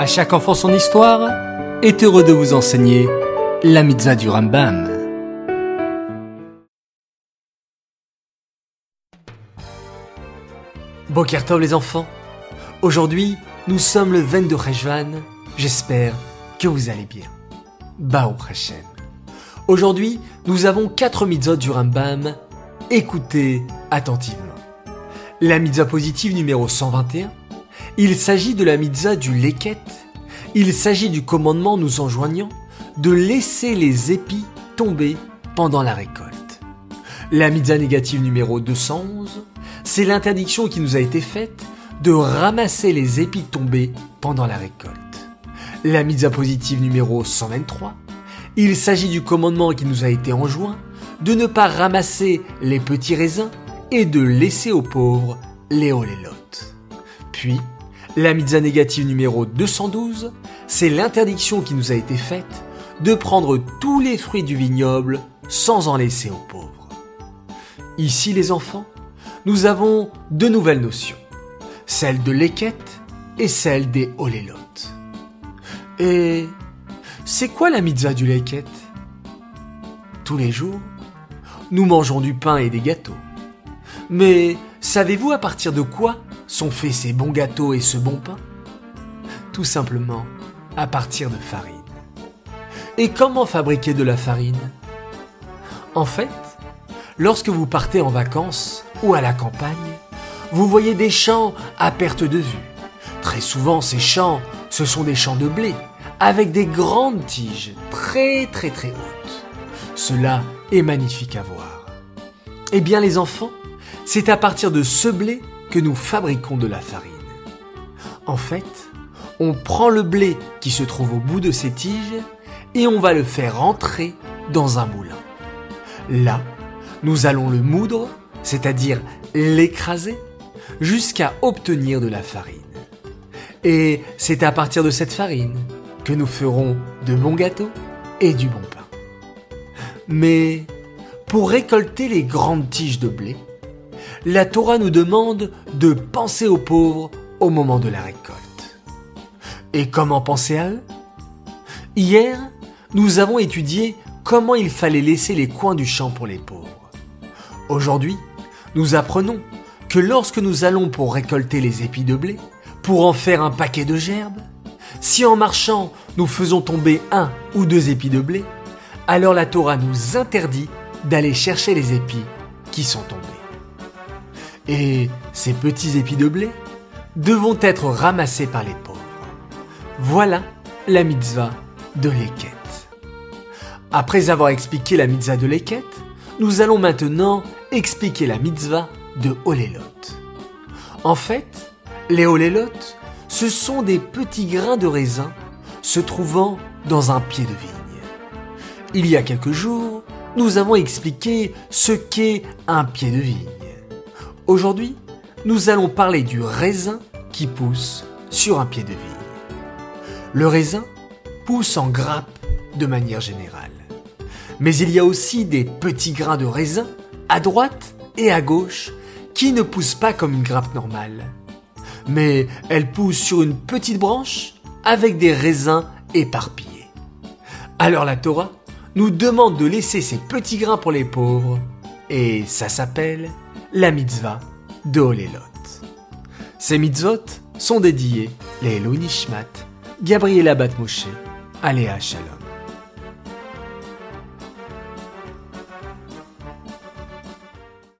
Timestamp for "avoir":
184.30-184.50